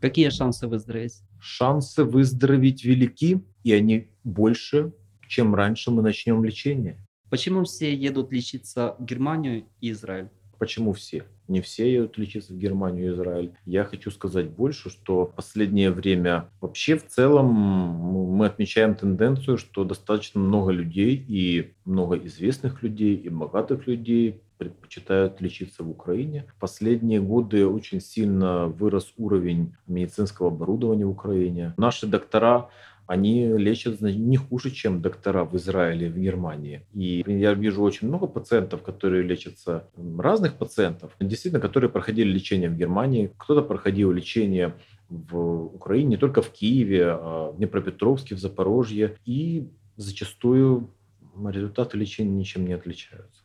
Какие 0.00 0.28
шансы 0.28 0.68
выздороветь? 0.68 1.22
Шансы 1.40 2.04
выздороветь 2.04 2.84
велики, 2.84 3.40
и 3.64 3.72
они 3.72 4.08
больше, 4.24 4.92
чем 5.26 5.54
раньше 5.54 5.90
мы 5.90 6.02
начнем 6.02 6.44
лечение. 6.44 6.98
Почему 7.30 7.64
все 7.64 7.94
едут 7.94 8.32
лечиться 8.32 8.96
в 8.98 9.04
Германию 9.04 9.64
и 9.80 9.90
Израиль? 9.90 10.28
Почему 10.58 10.92
все? 10.92 11.24
Не 11.48 11.60
все 11.60 11.92
едут 11.92 12.18
лечиться 12.18 12.52
в 12.52 12.58
Германию 12.58 13.10
и 13.10 13.14
Израиль. 13.14 13.52
Я 13.64 13.84
хочу 13.84 14.10
сказать 14.10 14.48
больше, 14.50 14.90
что 14.90 15.26
в 15.26 15.34
последнее 15.34 15.90
время 15.90 16.48
вообще 16.60 16.96
в 16.96 17.06
целом 17.06 17.46
мы 17.46 18.46
отмечаем 18.46 18.94
тенденцию, 18.94 19.58
что 19.58 19.84
достаточно 19.84 20.40
много 20.40 20.72
людей 20.72 21.14
и 21.28 21.72
много 21.84 22.16
известных 22.16 22.82
людей 22.82 23.14
и 23.14 23.28
богатых 23.28 23.86
людей 23.86 24.40
предпочитают 24.58 25.40
лечиться 25.40 25.82
в 25.82 25.90
Украине. 25.90 26.46
В 26.56 26.60
последние 26.60 27.20
годы 27.20 27.66
очень 27.66 28.00
сильно 28.00 28.66
вырос 28.66 29.12
уровень 29.16 29.74
медицинского 29.86 30.48
оборудования 30.48 31.04
в 31.04 31.10
Украине. 31.10 31.74
Наши 31.76 32.06
доктора 32.06 32.70
они 33.06 33.46
лечат 33.46 34.00
не 34.00 34.36
хуже, 34.36 34.70
чем 34.70 35.00
доктора 35.00 35.44
в 35.44 35.56
Израиле, 35.56 36.10
в 36.10 36.18
Германии. 36.18 36.86
И 36.92 37.24
я 37.26 37.54
вижу 37.54 37.82
очень 37.82 38.08
много 38.08 38.26
пациентов, 38.26 38.82
которые 38.82 39.22
лечатся, 39.22 39.88
разных 40.18 40.54
пациентов, 40.54 41.12
действительно, 41.20 41.60
которые 41.60 41.90
проходили 41.90 42.28
лечение 42.28 42.68
в 42.68 42.76
Германии, 42.76 43.32
кто-то 43.36 43.62
проходил 43.62 44.10
лечение 44.12 44.74
в 45.08 45.66
Украине, 45.74 46.10
не 46.10 46.16
только 46.16 46.42
в 46.42 46.50
Киеве, 46.50 47.06
а 47.10 47.52
в 47.52 47.56
Днепропетровске, 47.56 48.34
в 48.34 48.38
Запорожье. 48.38 49.16
И 49.24 49.68
зачастую 49.96 50.90
результаты 51.36 51.96
лечения 51.96 52.30
ничем 52.30 52.66
не 52.66 52.72
отличаются. 52.72 53.42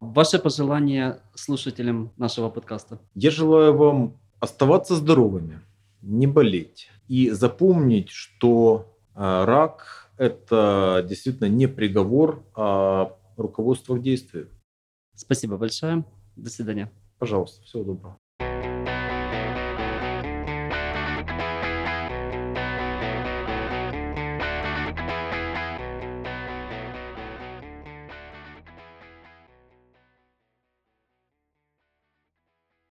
Ваше 0.00 0.38
пожелание 0.38 1.18
слушателям 1.34 2.12
нашего 2.16 2.50
подкаста? 2.50 3.00
Я 3.14 3.30
желаю 3.30 3.76
вам 3.76 4.20
оставаться 4.38 4.94
здоровыми, 4.94 5.60
не 6.02 6.28
болеть, 6.28 6.90
и 7.08 7.30
запомнить, 7.30 8.10
что 8.10 8.94
а, 9.14 9.44
рак– 9.46 10.10
это 10.18 11.04
действительно 11.08 11.48
не 11.48 11.66
приговор, 11.66 12.44
а 12.54 13.16
руководство 13.36 13.96
к 13.96 14.02
действию. 14.02 14.50
Спасибо 15.14 15.56
большое. 15.56 16.04
До 16.36 16.50
свидания. 16.50 16.92
Пожалуйста, 17.18 17.62
всего 17.62 17.84
доброго. 17.84 18.18